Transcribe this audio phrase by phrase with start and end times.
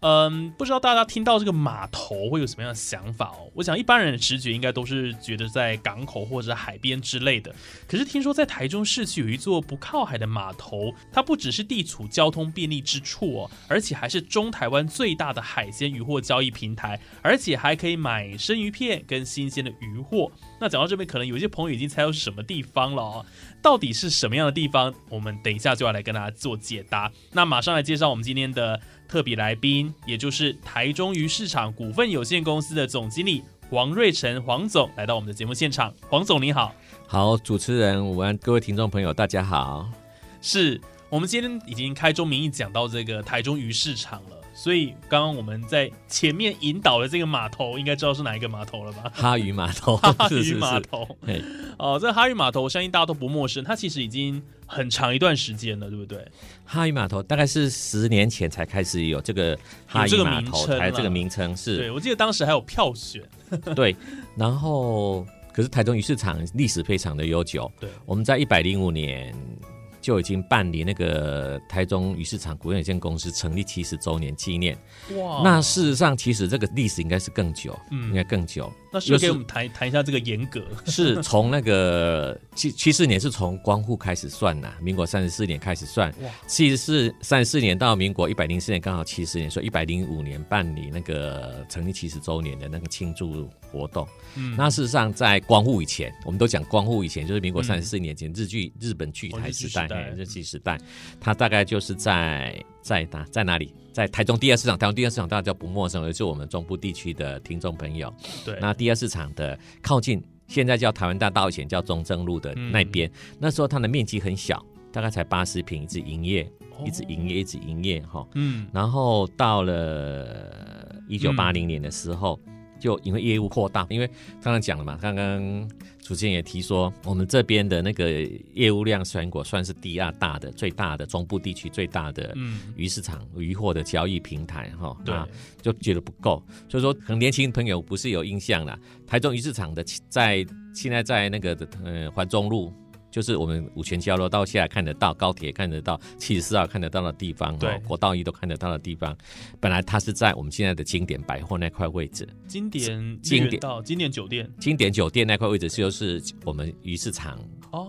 [0.00, 3.50] 嗯，不知道大家听到这个码头会有什么样的想法哦？
[3.52, 7.52] 我想一般人的直觉应该都是觉得在港口或者海边之类的。
[7.88, 20.30] 可是听说在台中市区有一座不靠海的码头，它不只是地处交通便利之处哦，而且还是中台湾最大的海鲜渔货交易平台，而且还可以买生鱼片跟新鲜的鱼货。
[20.60, 23.26] 那讲到这边，可能有些朋友已经猜到是什么地方了哦。
[23.60, 24.94] 到底是什么样的地方？
[25.08, 27.10] 我们等一下就要来跟大家做解答。
[27.32, 28.80] 那马上来介绍我们今天的。
[29.08, 35.92] 特别来宾，也就是台中鱼市场股份有限公司的总经理黄瑞成黄总来到我们的节目现场。
[36.08, 36.74] 黄总你好，
[37.06, 39.88] 好，主持人午安，各位听众朋友大家好。
[40.42, 40.78] 是
[41.08, 44.37] 我们今天已经开宗明义讲到这个台中鱼市场了。
[44.58, 49.04] 所以刚刚我们在前面引导的这个码头，应该知道是哪一个码头了吧？
[49.14, 51.06] 哈鱼码头， 哈鱼码头。
[51.78, 53.62] 哦，这哈鱼码头，我相信大家都不陌生。
[53.62, 56.26] 它其实已经很长一段时间了，对不对？
[56.64, 59.56] 哈鱼码头大概是十年前才开始有这个
[59.86, 61.76] 哈鱼码头，才这个名称是。
[61.76, 63.22] 对，我记得当时还有票选。
[63.76, 63.94] 对，
[64.36, 67.70] 然后可是台中鱼市场历史非常的悠久。
[67.78, 69.32] 对，我们在一百零五年。
[70.08, 74.74] 就已经办理那个台中鱼市场股份有限公司成立七十周年纪念。
[75.18, 75.42] 哇！
[75.44, 78.72] 那事实上，其实这个历史应该是更久，嗯，应该更久。
[78.90, 80.64] 那是给我们谈谈一下这个严格。
[80.86, 86.08] 是从那个七七四年是从光复开始算呐，民国三十四年开始算。
[86.22, 86.30] 哇！
[86.46, 94.06] 七十四三十四年到民国一百零四年，刚好七十年，所以一百零五年办理那个成立七十周年的那个庆祝活动。
[94.36, 99.88] 嗯，那事实上在光复以前，我们都讲光复以前，就是民国三十四年前，日剧日本剧台时代。
[100.16, 100.78] 日剧时代，
[101.18, 103.72] 它大概就是在在哪在哪里？
[103.92, 104.78] 在台中第二市场。
[104.78, 108.14] 台中第二市场大家就不陌生，而，是我们中部地区的听众朋友。
[108.44, 116.48] 对，那第二市场的靠近，现在叫台湾大道，以前叫中正路的那边，那时候它的面积很小，大概才八十平，一直营业，
[116.84, 118.24] 一直营业，一直营业哈。
[118.34, 122.38] 嗯，然后到了一九八零年的时候。
[122.78, 124.06] 就因为业务扩大，因为
[124.42, 125.68] 刚刚讲了嘛，刚刚
[126.00, 128.22] 主持人也提说，我们这边的那个
[128.54, 132.34] 业务量全国算是第二大的、最大的中部地区最大的
[132.76, 134.96] 鱼市场、鱼货的交易平台哈。
[135.04, 135.14] 对，
[135.60, 140.44] 就觉得不够，所以说很年轻朋友不是有印象了，台中鱼市场的在
[140.74, 142.72] 现在在那个呃环中路。
[143.10, 149.16] 就是我们五泉交流到现在看得到，高铁看得到，七十四号看得到的地方，对，国道一都看得到的地方，
[149.60, 152.28] 本来它是在我们现在的经典百货那块位置。
[152.46, 157.38] 经典经典到经典酒店，经典酒店那块位置就是我们鱼市场，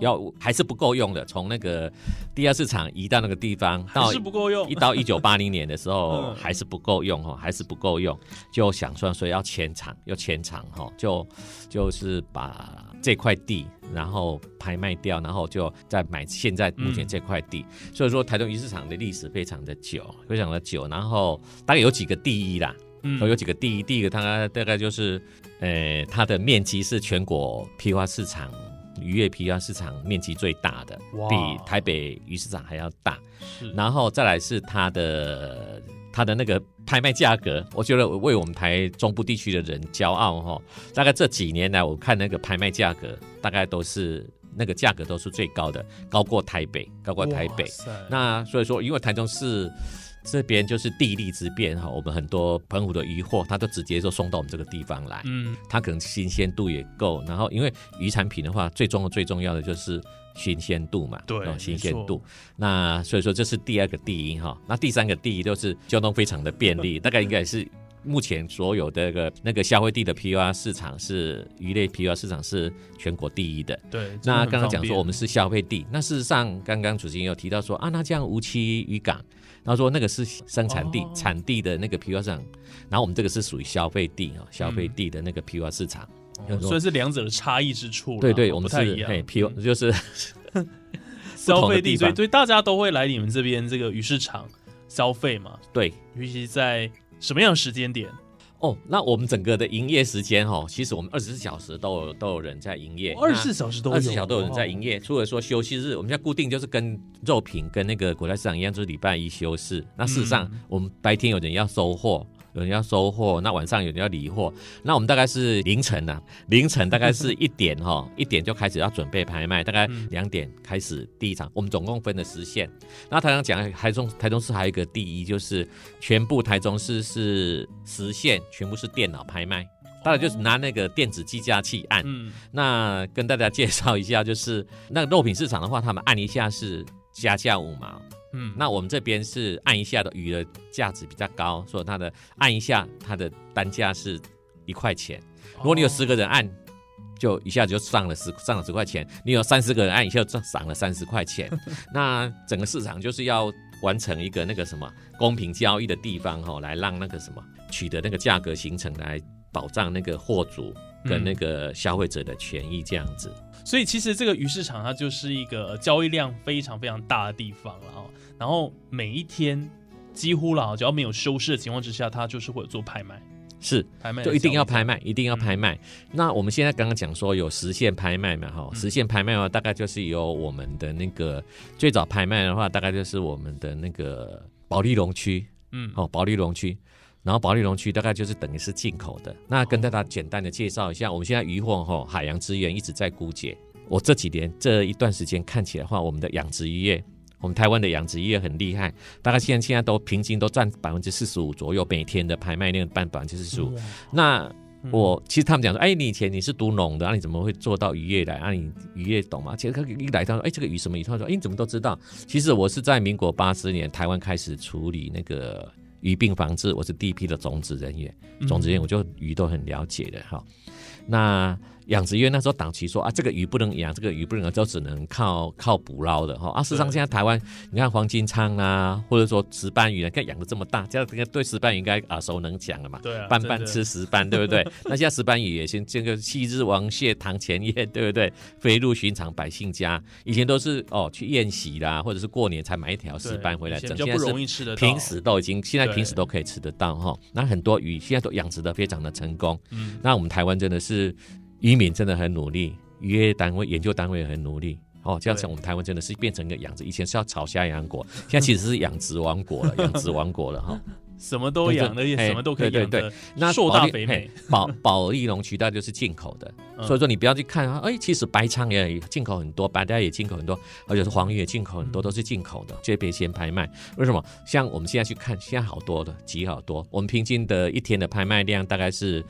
[0.02, 1.24] 要还是不够用的。
[1.26, 1.92] 从那个
[2.34, 4.70] 第二市场移到那个地方，还是不够用。
[4.70, 8.18] 一到一九八零年的时候， 还是不够用哈，还是不够用，
[8.52, 11.28] 就想说所以要迁厂，要迁厂哈，就
[11.70, 12.86] 就是把。
[13.02, 17.66] 这块地，然后拍卖掉，然后就再买现在目前这块地。
[17.94, 20.86] 所以说，台中鱼市场的历史非常的久，非常的久。
[20.90, 23.84] 然后大概有几个第一啦，嗯，有几个第一。
[23.84, 25.22] 第一个，它大概就是，
[25.62, 28.52] 呃，它的面积是全国批发市场
[29.02, 30.98] 渔业批发市场面积最大的，
[31.30, 33.18] 比台北鱼市场还要大。
[33.60, 35.82] 是，然后再来是它的。
[36.12, 40.62] 它的那个拍卖价格，我觉得为我们台中部地区的人骄傲哈。
[40.92, 47.64] 大概这几年来，我看那个拍卖价格，大概都是那个价格都是最高的，高过台北，高过台北。
[48.10, 49.72] 那所以说，因为台中市
[50.24, 55.22] 这边就是地利之便哈，我们很多澎湖的渔货，它都直接就送到我们这个地方来。
[55.26, 57.24] 嗯，它可能新鲜度也够。
[57.28, 60.02] 然后，因为渔产品的话，最重要最重要的就是。
[60.36, 62.22] 新鲜度嘛，对，新鲜度。
[62.56, 64.58] 那所以说这是第二个第一哈。
[64.70, 67.68] 那第三个第一就是交通非常的便利， 大概应该是
[68.06, 73.78] 目前所有的个那个消费地的 P U R 市场是鱼类 P U R 市场是全国第一的。
[73.92, 74.18] 对。
[74.24, 79.20] 那刚刚讲说我们是消费地，那事实上刚刚主席有提到说啊，那这样无期渔港，
[79.66, 82.44] 他说那个是生产地产地的那个批发市场，
[82.90, 86.04] 然后我们这个是属于消费地啊，消费地的那个批发市场。
[86.04, 88.18] 哦所以是两者的差异之处。
[88.22, 88.70] 对对，哦我们。
[88.70, 89.94] 是哎批发就是
[91.36, 94.48] 消费地，所以所以大家都会来你们这边这个鱼市场
[94.88, 96.90] 消费嘛，对尤其在
[97.20, 98.10] 什么样的时间点？
[98.60, 98.78] 哦。
[98.88, 109.86] 那我们整个的营业时间哈，其实我们二十四小时都有都有人在营业，二十四小时都有，二十四小时都有人在哦营业，除了说休息日，我们现在固定就是跟肉品跟那个国泰市场一样，就是礼拜一休市。
[109.98, 114.54] 那事实上嗯，我们白天有人要收货，有人要收货，那晚上有人要理货。
[114.84, 121.50] 那我们大概是凌晨呐、凌晨大概是一点哈， 一点就开始要准备拍卖，大概嗯两点开始第一场。
[121.54, 122.70] 我们总共分了十线。
[123.10, 125.68] 那台上讲台中台中市还有一个第一，就是
[126.00, 129.68] 全部台中市是十线，全部是电脑拍卖。
[130.02, 138.02] 大概就是拿那个电子计价器按，嗯，那跟大家介绍一下，就是那个肉品市场的话，他们按一下是加价五毛，
[138.34, 144.20] 嗯，那我们这边是按一下的鱼的价值比较高，所以它的按一下它的单价是
[144.66, 145.22] 一块钱。
[145.58, 146.48] 如果你有十个人按，
[147.18, 151.50] 就一下子就上了十上了十块钱；你有三十个人按，一下就涨了三十块钱。
[151.94, 159.20] 那整个市场就是要完成一个那个什么公平交易的地方哈、哦，来让那个什么取得那个价格形成，来
[159.52, 160.74] 保障那个货主
[161.04, 163.34] 跟那个消费者的权益这样子。
[163.64, 168.06] 所以其实这个鱼市场它就是一个交易量非常非常大的地方了哈。
[168.38, 169.70] 然后每一天
[170.14, 173.22] 几乎了，只要没有休市的情况之下，它就是会有做拍卖，
[173.60, 175.78] 是，拍卖就一定要拍卖，一定要拍卖。
[176.12, 181.44] 那我们现在刚刚讲说有实线拍卖嘛，哈，嗯实线拍卖的话，大概就是有我们的那个
[181.78, 186.78] 最早拍卖的话，大概就是我们的那个保利龙区，嗯，哦，保利龙区。
[187.24, 189.36] 然后保利龙区大概就是等于是进口的。
[189.48, 193.58] 那跟大家简单的介绍一下，我们现在渔获哈海洋资源一直在枯竭。
[193.88, 197.04] 我这几年这一段时间看起来的话，我们的养殖渔业，
[197.42, 203.74] 我们台湾的养殖渔业很厉害，大概现在现在都平均都占百分之四十五左右，每天的拍卖量占百分之四十五。
[204.12, 204.44] 那
[204.82, 208.36] 嗯我其实他们讲说，哎，你以前你是读农的，啊，你怎么会做到渔业来？
[208.36, 209.54] 啊，你渔业懂吗？
[209.54, 211.04] 其实他一来他说，哎，这个鱼什么鱼？
[211.04, 212.00] 他说，哎，你怎么都知道？
[212.26, 215.70] 其实我是在民国八十年台湾开始处理那个
[216.02, 220.44] 鱼病防治，我是第一批的种子人员，嗯种子人员我就鱼都很了解的哈。
[221.06, 221.58] 那
[221.90, 226.50] 养殖业那时候党旗说啊，这个鱼不能养，这个鱼不能养，就只能靠靠捕捞的哈。
[226.52, 227.40] 啊，事实上对现在台湾，
[227.72, 233.00] 你看黄金鲳啊，或者说石斑鱼啊，看养的这么大，这样这个对石斑鱼应该耳熟能详了嘛。
[233.02, 234.66] 对啊，斑斑吃石斑，对不对？
[234.86, 238.32] 那现在石斑鱼也先这个昔日王蟹、堂前燕，对不对？
[238.60, 247.18] 飞入寻常百姓家，以前都是哦去宴席啦，或者是过年才买一条石斑回来整，现在是容易吃得到，平时都已经，现在平时都可以吃得到哈。
[247.34, 251.16] 那很多鱼现在都养殖的非常的成功，嗯，那我们台湾真的是
[251.60, 254.80] 渔民真的很努力，渔业单位、研究单位也很努力。
[255.04, 260.80] 哦，这样像，我们台湾真的是变成一个养殖，以前是要炒虾养国， 现在其实是养殖王国了，养殖王国了哈。
[261.18, 273.70] 什么都养的，什么都可以养的，那硕大肥美保 保保利龙渠道就是进口的，嗯所以说你不要去看啊，哎，其实白鲳也进口很多，白带也进口很多，而且是黄鱼也进口很多，都是进口的，这边先拍卖。
[273.98, 274.24] 为什么？
[274.46, 279.22] 像我们现在去看，现在好多的，集好多，我们平均的一天的拍卖量大概是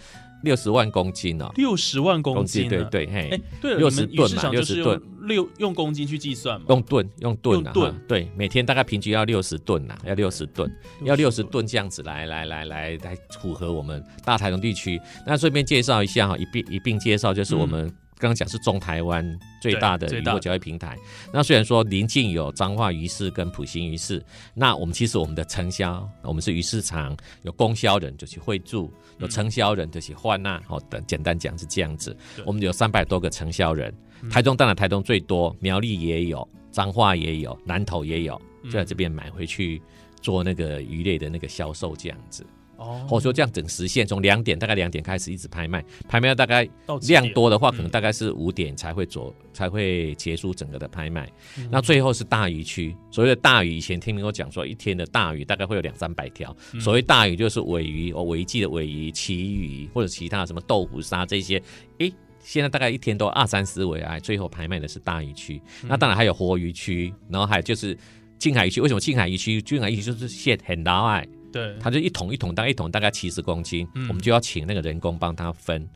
[0.44, 3.30] 六十万公斤哦，六十万公斤啊，对对，嘿。
[3.30, 7.74] 哎，，对了，60你们鱼吨嘛市场就是60用六用公斤去计算嘛，用吨用吨啊，
[8.08, 10.72] 对，每天大概平均要六十吨呐，要六十吨，
[11.04, 15.00] 要六十吨，吨这样子来来来来来符合我们大台中地区。
[15.26, 20.98] 那顺便介绍一下哈，一并一并介绍就是我们刚刚讲是中台湾最大的渔获交易平台。
[21.34, 24.22] 那虽然说临近有彰化鱼市跟埔心鱼市，
[24.54, 32.16] 那我们其实我们的承销，我们是鱼市场有供销人就去会驻，有承销人就去换纳，好的，简单讲是这样子。
[32.46, 39.82] 我们有三百多个承销人，嗯台中当然台中最多，苗栗也有，彰化也有，南投也有，就在这边买回去
[40.22, 42.46] 做那个鱼类的那个销售这样子。
[42.80, 46.68] 哦或者说这样整实线，从两点大概两点开始一直拍卖，拍卖到大概
[47.08, 51.32] 量多的话，嗯可能大概是五点才会做，才会结束整个的拍卖。
[51.58, 56.56] 嗯那最后是大鱼区，所谓的大鱼，以前听我讲说，一天的大鱼大概会有两三百条。
[56.74, 61.62] 嗯所谓大鱼就是尾鱼，哦，尾季的尾鱼、旗鱼或者其他什么豆腐鲨这些，
[62.00, 62.12] 诶。
[62.42, 65.62] 现在大概一天都二三十尾啊，最后拍卖的是大鱼区。
[65.84, 67.96] 嗯那当然还有活鱼区，然后还有就是
[68.40, 68.80] 近海鱼区。
[68.80, 69.62] 为什么近海鱼区？
[69.62, 75.88] 近海鱼区就是蟹很老矮，对，他就一桶一桶，大概一桶大概七十公斤，嗯我们就要请那个人工帮他分。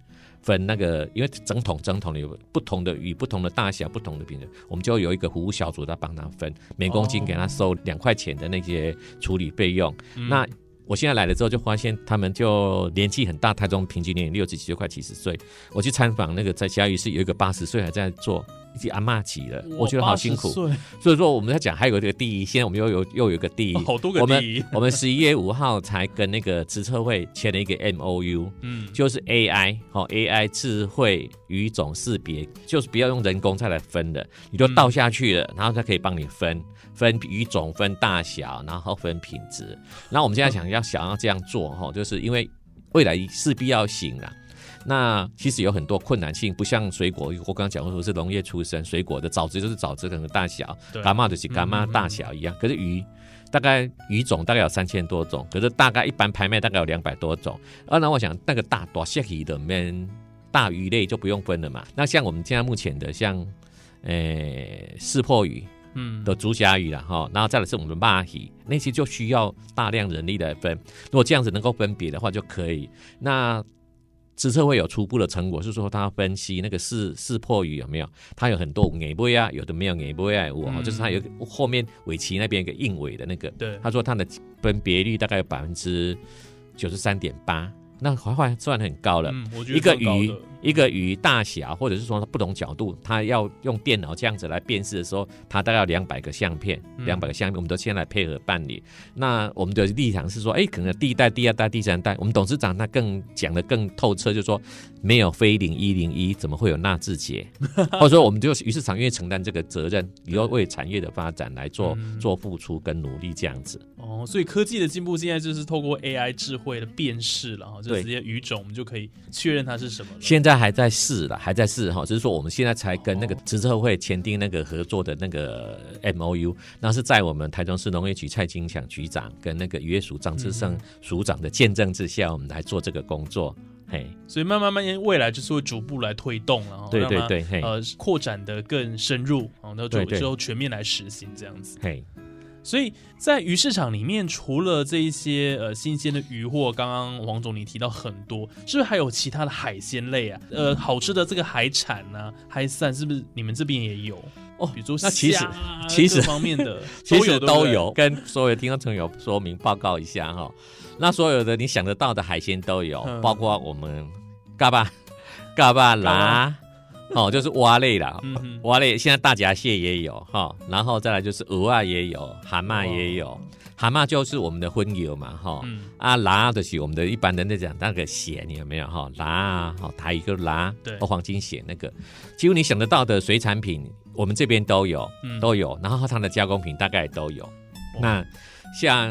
[0.42, 9.96] 分那个，因为整桶整桶有不同的鱼、不同的大小、不同的品种，我们就有一个服务小组在帮他分，每公斤给他收两块钱的那些处理费用。
[10.18, 10.46] 嗯那
[10.86, 15.38] 我现在来了之后，就发现他们就年纪很大，台中平均年龄六十几就，快七十岁。
[15.72, 20.50] 我去参访那个在嘉义市有一个八十岁还在做已经阿嬷级了，我觉得好辛苦。
[20.50, 20.78] 80岁。
[21.00, 24.64] 所以说我们在讲还有这个第一，现在我们又有又有一个第一， 好多个我们第一。
[24.74, 36.62] 我们十一月五号才跟那个职测会签了一个 M O U，嗯，就是 AI 哦 AI 智慧语种识别，就是不要用人工再来分的，你就倒下去了，然后它可以帮你分
[36.94, 39.78] 分语种、分大小，然后分品质。
[40.10, 42.50] 然后我们现在想要想要这样做哈，就是因为
[42.94, 44.32] 未来势必要行啊。
[44.86, 52.54] 那其实有很多困难性，不像水果，我刚刚讲过，我是农业出身，水果的枣子就是枣子可能大小，对干妈就是干嘛嗯嗯嗯大小一样。
[52.60, 53.04] 可是鱼
[53.50, 57.58] 大概鱼种大概有三千多种，可是大概一般拍卖大概有两百多种。
[57.88, 60.10] 啊，那我想那个大多蟹鱼的面
[60.52, 61.84] 大鱼类就不用分了嘛。
[61.96, 63.38] 那像我们现在目前的像，
[64.02, 64.16] 呃，
[65.00, 70.74] 四破鱼嗯的竹虾鱼了，哈，然后再来是我们的蚂鱼，那些就需要大量人力来分。
[71.06, 72.90] 如果这样子能够分别的话，就可以。
[73.20, 73.64] 那
[74.36, 84.26] 职测会有初步的成果，是说他分析那个四四破鱼有没有，它有很多尾波啊，有的没有尾波啊，我、嗯就是它有后面尾鳍那边一个硬尾的那个，对，他说它的
[84.62, 86.18] 分别率大概有百分之
[86.76, 89.30] 九十三点八，那还还算很高了。
[89.32, 90.34] 嗯，我觉得一个鱼
[90.64, 98.82] 一个鱼大小，或者是说它不同角度，它要用电脑这样子来辨识的时候，它大概要两百个相片，嗯两百个相片，我们都先来配合办理。
[99.14, 104.60] 那我们的立场是说，哎，可能第一代、第二代、第三代，我们董事长他更讲的更透彻，就是说
[105.02, 107.46] 没有非零一零一，怎么会有纳智捷？
[107.92, 113.80] 或者说，我们就于市场愿意承担这个责任，以后为产业的发展来做嗯做付出跟努力，这样子。
[114.04, 120.18] 哦，所以科技的进步现在就是透过 AI 智慧的辨识了哈，就直接语种我们就可以确认它是什么了。
[120.20, 133.56] 现在还在试了，还在试哈，就是说我们现在才跟那个职测会签订那个合作的那个 M O U，那是在我们台中市农业局蔡金强局长跟那个渔业署张志胜署长的见证之下，我们来做这个工作。
[133.86, 141.78] 嘿，所以慢慢慢慢未来就是会逐步来推动了哈，对对对嘿呃，扩展的更深入，然后就之后全面来实行这样子。
[141.80, 142.04] 嘿，
[142.64, 150.40] 所以在鱼市场里面，除了这一些呃新鲜的鱼货，刚刚王总你提到很多，是不是还有其他的海鲜类啊？
[150.50, 154.18] 呃，好吃的这个海产啊、海散，是不是你们这边也有？
[154.60, 155.46] 哦比如说那其实
[155.90, 160.50] 其实方面的 其实都有，跟所有听众朋友说明报告一下哈。
[160.98, 164.08] 那所有的你想得到的海鲜都有，嗯包括我们
[164.56, 164.90] 嘎巴、
[165.56, 166.56] 嘎巴拉，
[167.16, 173.40] 哦，就是蛙类啦，嗯，蛙类现在大闸蟹也有哈，然后再来就是鹅啊也有，蛤蟆也有，
[173.76, 175.62] 蛤蟆就是我们的荤油嘛哈。
[175.64, 179.10] 嗯啊，拉的是我们的一般的那讲那个咸，你有没有哈？
[179.16, 181.92] 拉啊，好台语就拉，对或黄金咸那个，
[182.38, 185.80] 几乎你想得到的水产品，我们这边都有，嗯都有。
[185.84, 187.48] 然后它的加工品大概都有。
[188.02, 188.26] 那
[188.74, 189.10] 像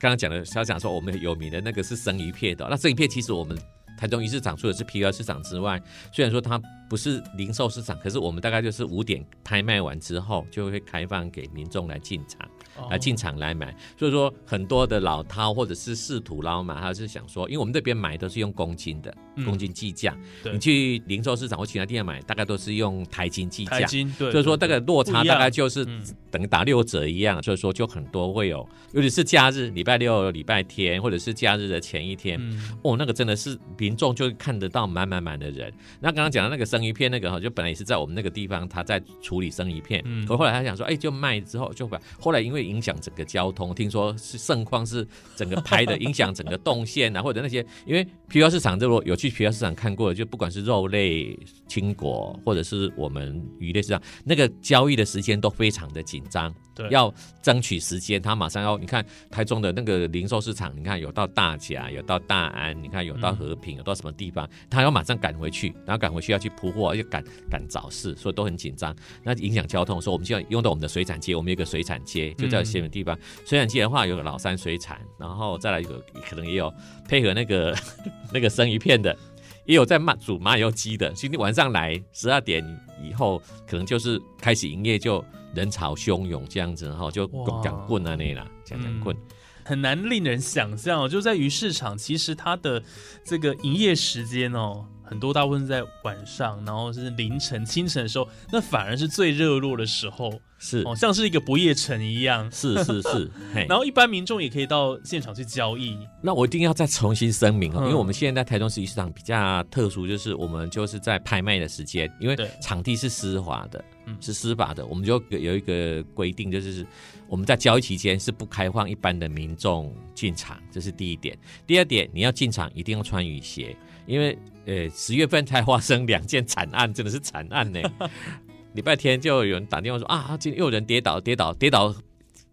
[0.00, 3.56] 刚刚讲的，小讲说我们有名的那个是生鱼片的，那生鱼片其实我们
[3.96, 5.80] 台中一市场除了是批发市场之外，
[6.12, 12.48] 虽然说它不是零售市场，可是我们大概就是五点拍卖完之后，就会开放给民众来进场。
[12.78, 12.88] 哦。
[12.90, 19.44] 来进场来买，所以说很多的老饕或者是仕途捞嘛，他是想说，因为我们这边买都是用公斤的，嗯。
[19.44, 20.16] 公斤计价，
[20.52, 23.80] 你去零售市场或其他地方买，大概都是用台斤计价。
[23.80, 26.02] 台斤，对，所以说这个落差大概就就是嗯。
[26.30, 32.76] 等于打六折一样，所以说就很多会有，尤其是假日，礼拜六、礼拜天，或者是假日的前一天，嗯。
[32.82, 35.72] 哦，那个真的是民众就看得到满满满的人。
[35.98, 40.26] 那刚刚讲的那个生鱼片，那个哈，就本来也是在我们那个地方，他在处理生鱼片，嗯。
[40.26, 56.52] 可后来他想说，哎、就卖之后就把，后来因为影响整个交通，听说是盛况是整个拍的影响整个动线啊，或者那些，因为皮包市场，如果有去皮包市场看过，就不管是肉类、青果，或者是我们鱼类市场，那个交易的时间都非常的紧张。
[56.90, 70.00] 要争取时间，他马上要你看台中的那个零售市场，你看有到大甲，有到大安，你看有到和平，有到什么地方，他要马上赶回去，然后赶回去要去铺货，要赶赶早市，所以都很紧张，那影响交通。
[70.00, 73.18] 所以我们就要用到我们的水产街，我们有个水产街，就在些地方。
[73.44, 76.72] 水产街的话，有个老山水产，然后再来有可能也有
[77.08, 77.76] 配合那个
[78.32, 79.16] 那个生鱼片的。
[79.64, 82.64] 也有在卖煮麻油鸡的，今天晚上来十二点
[83.02, 85.24] 以后，可能就是开始营业，就
[85.56, 89.16] 人潮汹涌这样子，然后就哇讲棍啊那啦，讲讲棍。
[89.64, 92.80] 很难令人想象哦，就在鱼市场，其实它的
[93.24, 100.40] 这个营业时间哦，很多大部分是在晚上，然后是凌晨、清晨的时候，那反而是最热络的时候。
[100.58, 100.82] 是。
[100.86, 102.50] 哦，像是一个不夜城一样。
[102.50, 103.66] 是是是， 嘿。
[103.68, 107.84] 然后一般民众也可以到现场去交易，那我一定要再重新声明哦，嗯。
[107.84, 112.50] 因为我们现在台中市集市场比较特殊，就是我们就是在拍卖的时间，因为对。
[112.62, 114.16] 场地是私华的，嗯。
[114.18, 116.86] 是司法的，我们就有一个规定，就是
[117.28, 121.38] 我们在交易期间是不开放一般的民众进场，这是第一点。
[121.66, 127.80] 第二点，你要进场一定要穿雨鞋，因为呃十月份才发生两件惨案，真的是惨案呢。
[128.74, 131.94] 礼拜天就有人打电话说啊，今天又有人跌倒，跌倒，跌倒，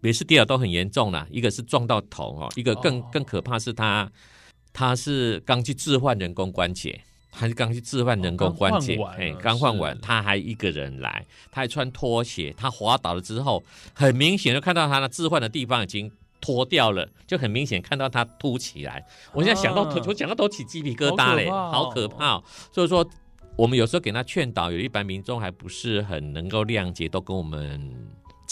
[0.00, 1.26] 每次跌倒都很严重啦。
[1.30, 4.10] 一个是撞到头哦，一个更哦更可怕是他
[4.72, 7.00] 他是刚去置换人工关节。
[7.36, 13.60] 还是刚去置换人工关节哎了，刚换完，他还一个人来，他还穿拖鞋，他滑倒了之后，
[13.92, 16.08] 很明显就看到他的置换的地方已经
[16.44, 19.02] 脱掉了，就很明显看到它凸起来。
[19.32, 22.44] 我现在想到头，啊我讲到头起鸡皮疙瘩嘞，好可怕哦。
[22.70, 23.08] 所以说，
[23.56, 27.90] 我们有时候给他劝导，有一般民众还不是很能够谅解，都跟我们。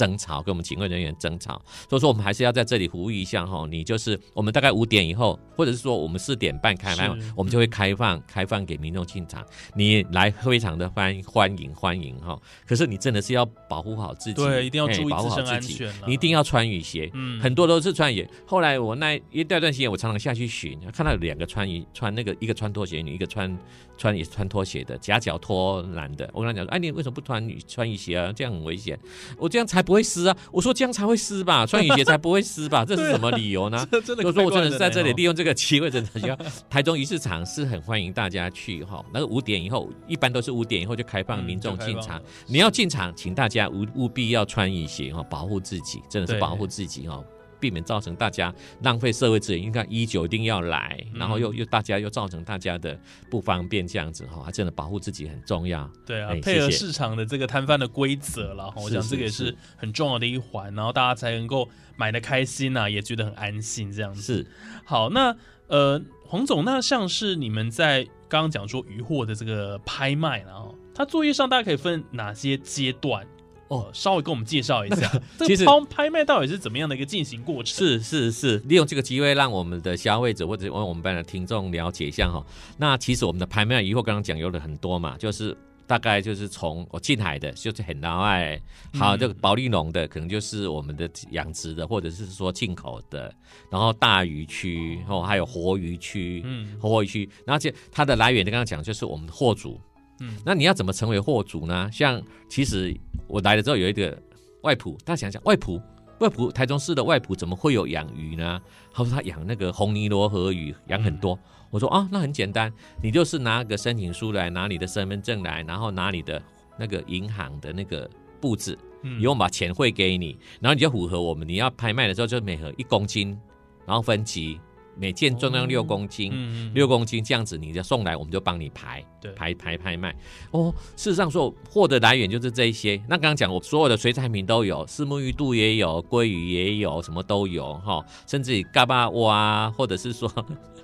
[0.02, 12.36] 争吵，跟我们警卫人员争吵，所以说我们还是要在这里呼吁一下哈，你就是我们大概五点以后，或者是说我们四点半开放是，我们就会开放开放给民众进场，你来非常的欢欢迎欢迎哈。
[12.66, 18.28] 可是你真的是要保护好自己，对，一定要注意保护好自己，全你一定要穿雨鞋，嗯很多都是穿雨。
[18.44, 23.56] 后来我那一段段时间，我常常下去巡，看到有两个穿雨穿那个一个穿拖鞋女，一个穿
[23.96, 26.28] 穿也是穿拖鞋的，夹脚拖男的。
[26.32, 28.32] 我跟他讲说，哎，你为什么不穿雨穿雨鞋啊？
[28.34, 28.98] 这样很危险。
[29.38, 30.36] 我这样才不会湿啊！
[30.50, 32.84] 我说这样才会湿吧，穿雨鞋才不会湿吧？
[32.84, 33.86] 这是什么理由呢？
[33.90, 36.36] 这真的所以说我真的是在这里利用这个机会，真的要
[36.70, 39.04] 台中鱼市场是很欢迎大家去哈。
[39.12, 42.20] 那个五点以后，一般都是五点以后就开放嗯民众进场。
[42.46, 47.22] 你要进场，请大家务务必要穿雨鞋哈，保护自己，真的是保护自己哈。
[47.62, 48.52] 避免造成大家
[48.82, 52.98] 浪费社会资源，应该一九一定要来，然后又又大家又造成大家的
[53.30, 55.88] 不方便，这样子哈，真的保护自己很重要。
[56.04, 64.20] 对啊哎，配合市场的这个摊贩的规则啦，我是想这个也是很重要的一环，然后大家才能够买的开心呐、也觉得很安心这样子。
[64.20, 64.46] 是
[64.84, 65.36] 好，那
[65.68, 73.24] 呃，黄总，那像是你们在刚刚讲说渔获的这个拍卖然后它作业上大概可以分哪些阶段？
[73.68, 77.74] 哦哦，稍微跟我们介绍一下， 这其实拍卖到底是怎么样的一个进行过程？
[77.74, 82.44] 是是是，利用这个机会让我们的消费者或者我们班的听众了解一下哈。
[82.76, 88.60] 那其实我们的拍卖渔获刚刚讲有了很多嘛，就是大概就是从我近海的，就是很老外，
[88.92, 93.34] 好，嗯这个保利龙的可能就是我们的养殖的，或者是说进口的，
[93.70, 99.80] 然后大鱼区哦，还有活鱼区，嗯活鱼区，然后这它的来源，刚刚讲就是我们的货主。
[100.20, 101.90] 嗯那你要怎么成为货主呢？
[101.92, 102.94] 像其实
[103.26, 104.16] 我来了之后有一个
[104.62, 105.80] 外埔，大家想想外埔。
[106.18, 108.60] 外埔台中市的外埔怎么会有养鱼呢？
[108.92, 111.36] 他说他养那个红泥螺河鱼，养很多。
[111.68, 112.72] 我说啊，那很简单，
[113.02, 116.40] 你就是拿个申请书来，拿你的身份证来，然后拿你的
[116.78, 118.08] 那个银行的那个
[118.40, 123.36] 簿子，嗯以后把钱汇给你，然后你就符合我们你要拍卖的时候就每盒一公斤，
[123.84, 124.60] 然后分级，
[124.96, 130.14] 每件重量六公斤，嗯六公斤这样子，你就送来，我们就帮你排，对排排拍卖。
[130.50, 132.96] 哦，事实上说货的来源就是这一些。
[133.08, 140.30] 那刚刚讲我所有的水产品都有，石目鱼肚也有，鲑鱼也有，什么都有哈，甚至于嘎巴蛙，或者是说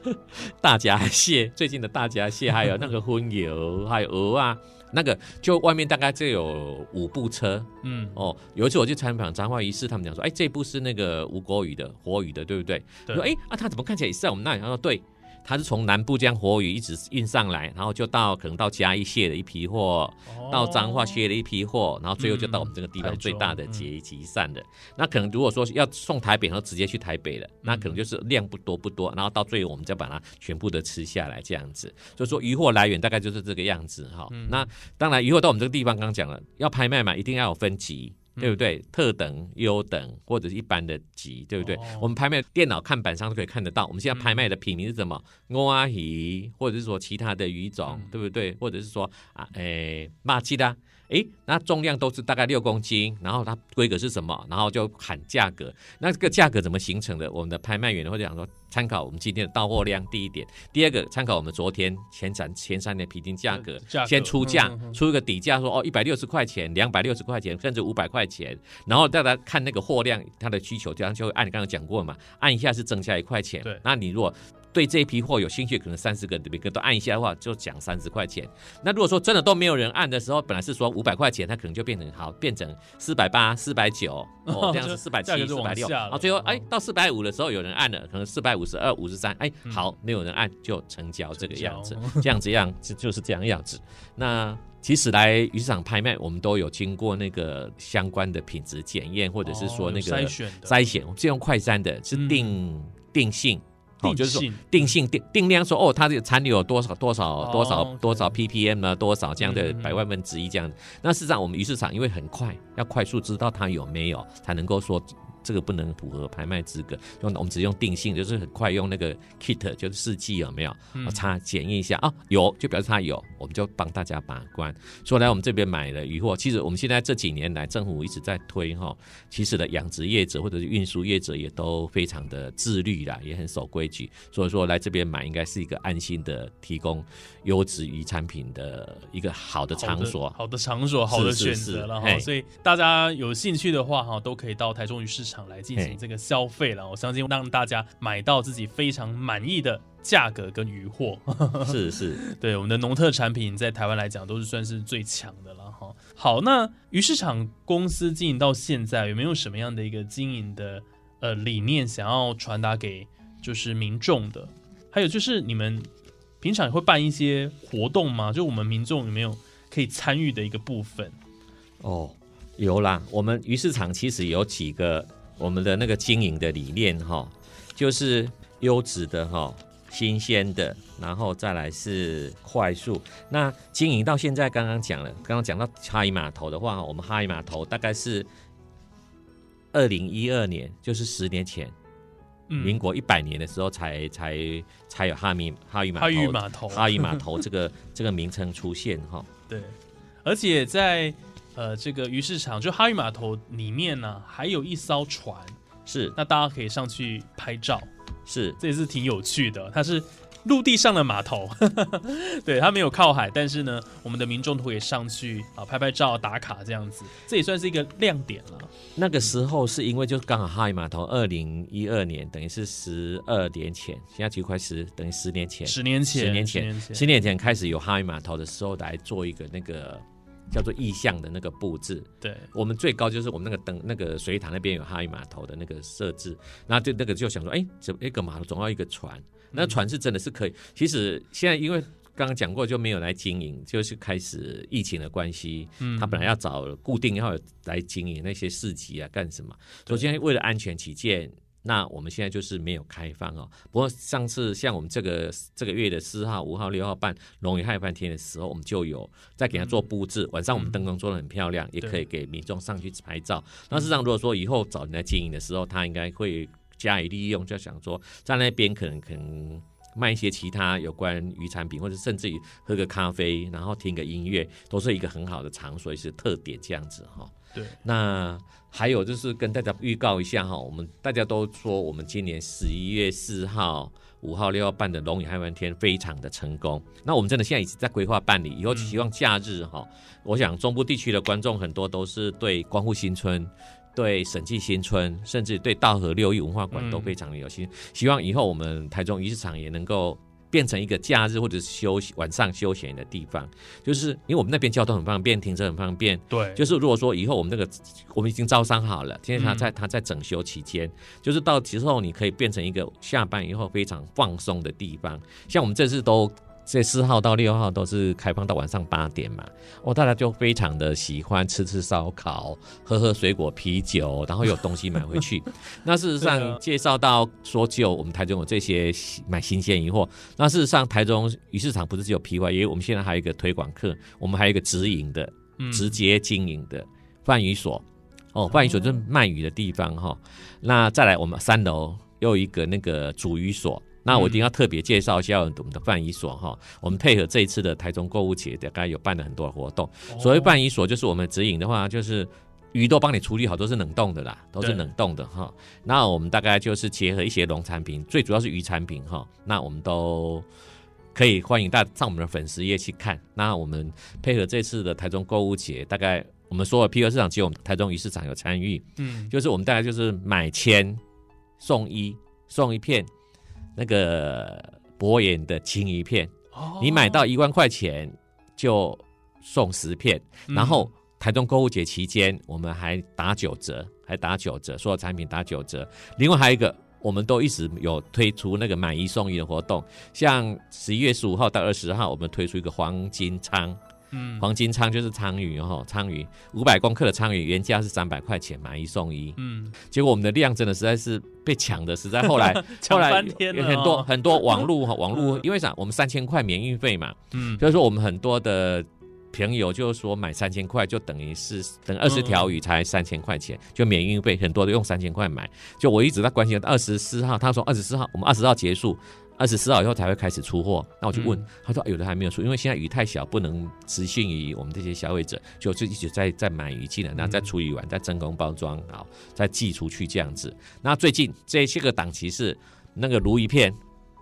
[0.61, 4.57] 大闸蟹，最近的大闸蟹，还有那个荤油，还有鹅啊。
[4.93, 8.37] 那个就外面大概就有五部车嗯哦。
[8.55, 12.83] 有一次我去参访彰化仪式，他们讲说，哎，这部是那个吴国语的国语的，对不对？
[13.07, 14.61] 对我说哎啊，他怎么看起来也是在我们那里？
[14.61, 15.03] 他说对，
[15.45, 20.13] 它是从南部将活鱼一直运上来，然后就到可能到嘉义卸了一批货，
[20.53, 24.63] 到彰化卸了一批货，然后最后就到我们这个地方最大的集集散的。
[24.97, 31.93] 那可能如果说要送台北，然后直接去台北了，那可能就是量不多不多，然后到最后我们再把它全部的吃下来这样子。
[32.17, 34.27] 所以说渔货来源大概就是这个样子哈。
[34.31, 38.15] 嗯那当然渔货到我们这个地方，刚刚讲了要拍卖嘛，一定要有分级。
[38.41, 38.79] 对不对？
[38.93, 41.75] 特等、优等或者是一般的级，对不对？
[41.77, 43.87] 哦我们拍卖电脑看板上都可以看得到。
[43.87, 45.23] 我们现在拍卖的品名是什么？
[45.51, 48.55] 欧阿鱼，或者是说其他的鱼种，嗯对不对？
[48.61, 50.77] 或者是说啊，诶，马吉的，
[51.09, 54.47] 诶，那重量都是大概六公斤，然后它规格是什么？
[54.49, 55.75] 然后就喊价格。
[55.99, 57.31] 那这个价格怎么形成的？
[57.33, 64.95] 我们的拍卖员会讲说，参考我们今天的到货量，第一点；第二个，参考我们昨天前三前三年平均价格，价格先出价，嗯嗯嗯。
[64.95, 73.63] 出一个底价说哦，一百六十块钱、两百六十块钱，甚至五百块钱，然后大家看那个货量，它的需求，这样就会按你刚刚讲过嘛，按一下是增加一块钱。
[73.63, 73.79] 对。
[73.83, 74.33] 那你如果
[74.71, 78.47] 对这一批货有兴趣，可能三十个每个都按一下的话，就讲三十块钱。
[78.85, 86.03] 那如果说真的都没有人按的时候，本来是说五百块钱，它可能就变成好变成四百八、四百九，哦， 这样就子四百七、四百六，往下了。
[86.03, 93.79] 然后最后哎哦到四百五的时候有人按了，可能四百五十二、五十三，哎嗯好没有人按就成交这个样子，这样子样 子就是这样样子。
[94.17, 103.61] 那其实来鱼市场拍卖，我们都有经过那个相关的品质检验，或者是说那个筛选的筛选，我们是用快筛的，是嗯定定性。
[104.17, 108.95] 就是说定性定定量说哦，它的残留有多少多少哦多少多少 ppm 呢？
[108.95, 110.71] 多少这样的百万分之一这样。
[111.03, 115.05] 那事实上，我们鱼市场因为很快，要快速知道它有没有，才能够说
[115.49, 124.75] 这个不能符合拍卖资格，用我们只用定性，就是很快用那个 kit 就是试剂有没有，嗯查检验一下啊，有就表示它有，我们就帮大家把关。
[125.07, 128.95] 所以来我们这边买的鱼货，其实我们现在这几年来政府一直在推哈，
[129.31, 137.03] 其实的养殖业者或者是运输业者也都非常的自律啦，也很守规矩，所以说来这边买应该是一个安心的提供
[137.45, 140.29] 优质鱼产品的一个好的场所。
[140.37, 142.19] 好的场所，好的选择了哈。
[142.19, 146.89] 所以大家有兴趣的话哈，都可以到台中鱼市场来进行这个消费了。
[146.89, 151.19] 我相信让大家买到自己非常满意的价格跟渔货。
[151.67, 155.95] 是是， 对我们的农特产品在台湾来讲都是算是最强的了哈。
[156.17, 160.83] 好，那鱼市场公司经营到现在有没有什么样的一个经营的
[161.21, 163.07] 呃理念想要传达给
[163.43, 164.49] 就是民众的？
[164.91, 165.81] 还有就是你们
[166.41, 168.33] 平常也会办一些活动吗？
[168.33, 169.37] 就我们民众有没有
[169.71, 171.13] 可以参与的一个部分？
[171.83, 172.11] 哦，
[172.57, 175.07] 有啦，我们鱼市场其实有几个
[175.39, 177.27] 我们的那个经营的理念哈，
[177.75, 178.29] 就是
[178.61, 179.55] 优质的哈。
[179.91, 183.01] 新鲜的，然后再来是快速。
[183.31, 188.25] 那经营到现在，刚刚讲了，刚刚讲到哈伊码头的话，我们哈伊码头大概是
[189.73, 191.73] 二零一二年，就是十年前，
[192.49, 194.37] 嗯民国一百年的时候才才
[194.91, 199.25] 才有哈密哈伊码头哈渔码头，哈伊码头这个这个名称出现哈。
[199.49, 199.63] 对，
[200.23, 201.13] 而且在
[201.59, 205.37] 呃这个鱼市场，就哈渔码头里面呢，还有一艘船，
[205.85, 206.13] 是。
[206.17, 207.83] 那大家可以上去拍照，
[208.25, 208.55] 是。
[208.61, 209.69] 这也是挺有趣的。
[209.75, 210.01] 它是
[210.45, 211.51] 陆地上的码头，
[212.47, 218.59] 对，它没有靠海，但是呢，我们的民众都可以上去啊拍拍照、打卡这样子，这也算是一个亮点了。
[218.95, 230.01] 那个时候是因为就刚好哈伊码头二零一二年，等于是十二年前，现在就快十等于十年前，十年前，十年前十年前，开始有哈伊码头的时候来做一个那个
[230.51, 232.03] 叫做意象的那个布置。
[232.21, 239.23] 对，我们最高就是我们那个灯那个水塔那边有哈伊码头的那个设置，然后就那个就想说，哎，怎么一个码头总要一个船？
[239.51, 240.55] 那船是真的是可以。
[240.75, 241.81] 其实现在因为
[242.15, 249.57] 刚刚讲过就没有来经营，就是开始疫情的关系，嗯他本来要找固定要有来经营那些市集啊干什么？
[249.87, 251.31] 所以现在为了安全起见。
[251.69, 253.47] 那我们现在就是没有开放哦。
[253.71, 260.27] 不过上次像我们这个这个月的四号、五号、六号办龙鱼海半天的时候，我们就有在给他做布置。
[260.33, 263.45] 晚上我们灯光做的很漂亮，也可以给民众上去拍照。
[263.69, 269.63] 那事实上，如果说以后找人来经营的时候，他应该会加以利用，就想说在那边可能可能。
[269.97, 277.29] 卖一些其他有关鱼产品，或者甚至于喝个咖啡，然后听个音乐，都是一个很好的场所，也是特点这样子哈。
[277.59, 278.39] 对，那
[278.71, 283.91] 还有就是跟大家预告一下哈，我们大家都说我们今年十一月四号、
[284.21, 286.83] 五号、六号办的龙宇海湾天非常的成功。
[287.05, 289.87] 那我们真的现在已经在规划办理，以后希望假日哈，
[290.23, 293.49] 我想中部地区的观众很多都是对光复新村。
[293.95, 297.69] 对审计新村，甚至对道河六艺文化馆都非常的有心。
[297.93, 300.17] 希望以后我们台中鱼市场也能够
[300.51, 303.49] 变成一个假日或者是休息晚上休闲的地方，
[303.85, 307.71] 就是因为我们那边交通很方便，停车很方便，对，就是如果说以后我们那个
[308.15, 309.59] 我们已经招商好了，现在他嗯。
[309.59, 310.89] 在他在整修期间，
[311.21, 315.21] 就是到之后你可以变成一个下班以后非常放松的地方。
[315.49, 316.31] 像我们这次都
[316.71, 319.43] 这四号到六号都是开放到晚上八点嘛，
[319.83, 322.55] 哦，大家就非常的喜欢吃吃烧烤，
[322.85, 325.43] 喝喝水果啤酒，然后有东西买回去。
[325.83, 328.93] 那事实上介绍到说，只有我们台中有这些
[329.27, 330.07] 买新鲜鱼货。
[330.37, 335.23] 那事实上，台中鱼市场不是只有批发，因为我们现在还有一个推广课，我们还有一个直营的。
[335.61, 336.87] 嗯直接经营的
[337.25, 337.85] 贩鱼所，
[338.33, 340.17] 哦，贩鱼所就是卖鱼的地方哈、
[340.61, 343.83] 那再来，我们三楼又有一个那个煮鱼所。
[344.09, 349.87] 那我一定要特别介绍一下我们的贩鱼所哈，我们配合这一次的台中购物节，大概有办了很多活动。
[349.87, 352.27] 哦所谓贩鱼所，就是我们指引的话，就是
[352.73, 355.53] 鱼都帮你处理好，都是冷冻的啦，都是冷冻的哈。
[355.85, 359.27] 那我们大概就是结合一些农产品，最主要是鱼产品哈。
[359.45, 360.43] 那我们都
[361.15, 363.21] 可以欢迎大家上我们的粉丝页去看。
[363.35, 363.91] 那我们
[364.23, 370.97] 配合这次的台中购物节，大概我们所有批发市场只有我们台中鱼市场有参与，嗯，就是我们大概就是买千
[371.59, 372.17] 送一，
[372.49, 373.05] 送一片
[373.79, 374.61] 那个
[374.99, 378.13] 博眼的青鱼片，哦你买到一万块钱
[378.57, 378.99] 就
[379.41, 385.89] 送十片，嗯然后台中购物节期间我们还打九折，还打九折，所有产品打九折。
[386.17, 389.81] 另外还有一个，我们都一直有推出那个买一送一的活动，
[390.13, 393.79] 像十一月十五号到二十号，我们推出一个黄金仓。
[394.11, 399.35] 嗯黄金鲳就是鲳鱼哈，鲳鱼五百公克的鲳鱼原价是三百块钱，买一送一。
[399.37, 405.73] 嗯，结果我们的量真的实在是被抢的，实在后来 抢后来有很多哦很多网络哈，网络因为啥？
[405.77, 408.85] 我们三千块免运费嘛，嗯所以说我们很多的
[409.33, 415.49] 朋友就说买三千块就等于是等二十条鱼才三千块钱，就免运费，很多都用三千块买。
[415.79, 418.97] 就我一直在关心二十四号，他说二十四号我们二十号结束。
[419.39, 430.53] 二十四号以后才会开始出货，那我就问，他说有的还没有出，因为现在鱼太小，不能执行于我们这些消费者，就就一直在在买鱼进来，然后再处理完，再真空包装好，再寄出去这样子。
[430.83, 432.59] 那最近这些个档期是
[432.95, 433.73] 那个鲈鱼片，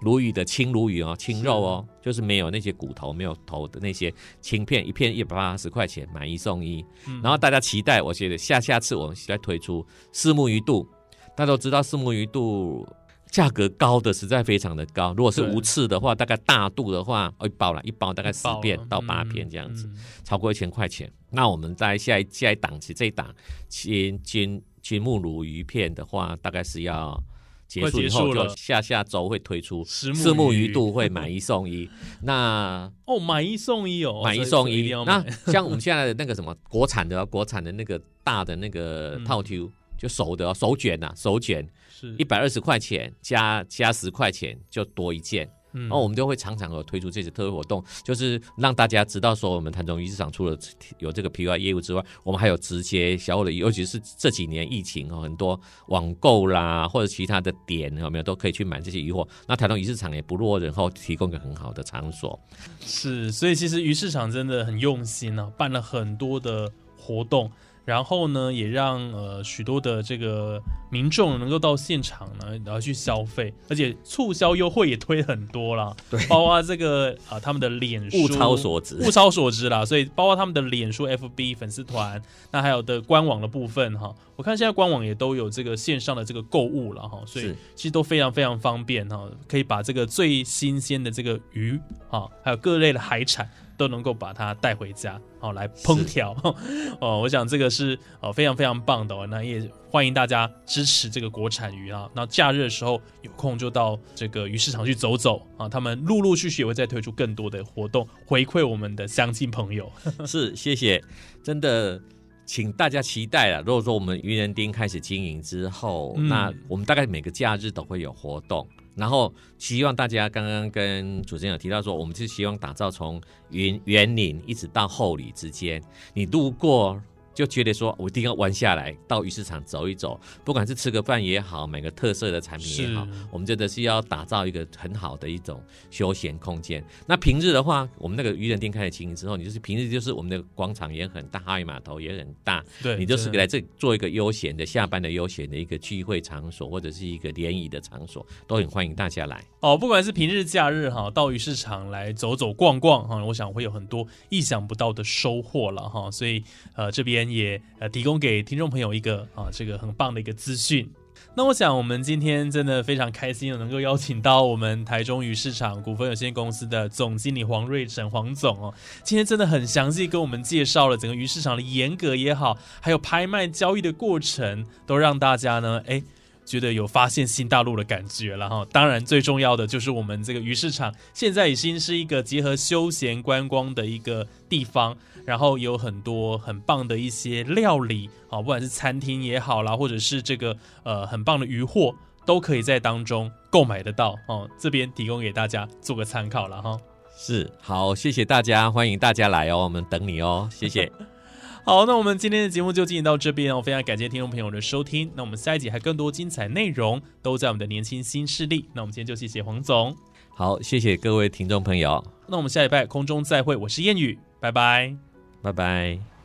[0.02, 6.85] 鲈鱼的青鲈鱼哦，青肉哦，就是没有那些骨头、没有头的那些青片，一片一百八十块钱，买一送一。
[7.22, 10.87] 然后大家期待，我觉得下下次我们再推出四目鱼肚，
[11.35, 12.87] 大家都知道四目鱼肚。
[13.31, 19.91] 价格高的实在非常的高，如果是无刺的话，大概大肚的话，一包了一包大概十片到八片这样子，
[20.25, 21.11] 超过一千块钱。
[21.31, 23.35] 那我们在下一下一档期这一档
[23.69, 27.23] 金金金目鲈鱼片的话，大概是要
[27.67, 31.91] 结束以后就下下周会推出四目鱼肚会买一送一。
[32.23, 34.89] 那 哦买一送一哦，买一送一。
[35.05, 39.71] 那像我们现在的那个什么国产的国产的那个大的那个套 Q。
[39.96, 45.50] 就手的手卷呐，手卷是一百二十块钱，加加十块钱就多一件。
[45.72, 50.56] 然后我们就会常常有推出这些特惠活动，就是让大家知道说，我们潭中鱼市场除了
[51.00, 59.28] 有这个 P Y 业务之外，我们还有直接小的，尤其是这几年疫情哦，很多网购啦或者其他的点有没有都可以去买这些鱼货。
[59.46, 62.40] 那台中鱼市场也不落人后，提供一个很好的场所。
[62.80, 67.52] 是，所以其实鱼市场真的很用心啊，办了很多的活动。
[67.87, 75.96] 然后呢，也让呃许多的这个民众能够到现场呢，然后去消费，而且促销优惠也推很多啦。
[76.11, 79.85] 对，包括这个啊，他们的脸书物超所值，物超所值啦。
[79.85, 82.20] 所以包括他们的脸书 FB 粉丝团，
[82.51, 91.79] 那还有的官网的部分哈，我看现在官网也都有这个线上的这个购物了哈，所以其实都非常非常方便哈，可以把这个最新鲜的这个鱼
[92.11, 93.49] 啊，还有各类的海产。
[93.79, 96.35] 都能够把它带回家，好，来烹调，
[96.99, 99.27] 哦，我想这个是哦非常非常棒的哦。
[99.27, 102.09] 那也欢迎大家支持这个国产鱼啊。
[102.14, 105.68] 那假日的时候有空就到这个鱼市场去走走啊。
[105.68, 109.92] 他们陆陆续续也会再推出更多的活动，回馈我们的乡亲朋友。
[110.25, 111.05] 是，谢谢，
[111.42, 112.01] 真的，
[112.46, 113.61] 请大家期待了。
[113.61, 118.66] 如果说我们愚人丁开始经营之后，那我们大概每个假日都会有活动。
[118.94, 125.82] 然后希望大家刚刚跟主持人有提到说，我们是希望打造从园园林一直到后里之间，
[126.14, 126.98] 你路过。
[127.37, 136.83] 就觉得说，我一定要玩下来，到鱼市场走一走，不管是吃个饭也好，买个特色的产品也好，我们真的是要打造一个很好的一种休闲空间。
[137.07, 149.44] 那平日的话，我们那个渔人店开始经营之后，你就是平日就是我们的广场也很大，哈渔码头也很大，对你就是来这做一个悠闲的下班的悠闲的一个聚会场所，或者是一个联谊的场所，都很欢迎大家来。
[149.61, 156.11] 哦，不管是平日假日哈，到鱼市场来走走逛逛哈，我想会有很多意想不到的收获了哈。
[156.11, 156.42] 所以
[156.75, 157.26] 呃，这边。
[157.31, 160.91] 也呃提供给听众朋友一个啊这个很棒的一个资讯。
[161.35, 176.03] 那我想我们今天真的非常开心能够邀请到我们台中鱼市场股份有限公司的总经理黄瑞成黄总哦，今天真的很详细跟我们介绍了整个鱼市场的严格也好，还有拍卖交易的过程，都让大家呢哎。
[176.47, 194.49] 觉得有发现新大陆的感觉了哈，当然最重要的就是我们这个鱼市场现在已经是一个结合休闲观光的一个地方，然后有很多很棒的一些料理啊，不管是餐厅也好啦，或者是这个呃很棒的鱼货，都可以在当中购买得到哦。
[194.57, 196.79] 这边提供给大家做个参考了哈。
[197.19, 200.91] 是，好，谢谢大家，欢迎大家来哦，我们等你哦，谢谢。
[201.65, 203.61] 好，那我们今天的节目就进行到这边哦。
[203.61, 205.11] 非常感谢听众朋友的收听。
[205.17, 208.69] 那我们下一集还更多精彩内容都在我们的年轻新势力。
[208.73, 209.97] 那我们今天就谢谢黄总。
[210.37, 212.05] 好，谢谢各位听众朋友。
[212.29, 213.57] 那我们下礼拜空中再会。
[213.57, 214.95] 我是谚语，拜拜，
[215.42, 216.15] 拜拜。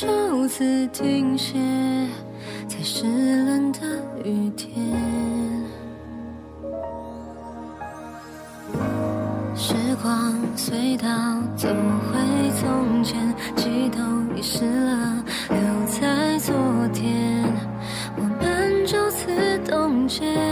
[0.00, 1.58] 就此停歇
[2.66, 3.04] 在湿
[3.44, 3.80] 冷的
[4.24, 4.72] 雨天。
[9.54, 11.06] 时光隧道
[11.54, 12.18] 走回
[12.58, 13.20] 从前
[13.54, 16.54] 悸动遗失了留在昨
[16.94, 17.44] 天。
[18.16, 19.28] 我们就此
[19.66, 20.49] 冻结。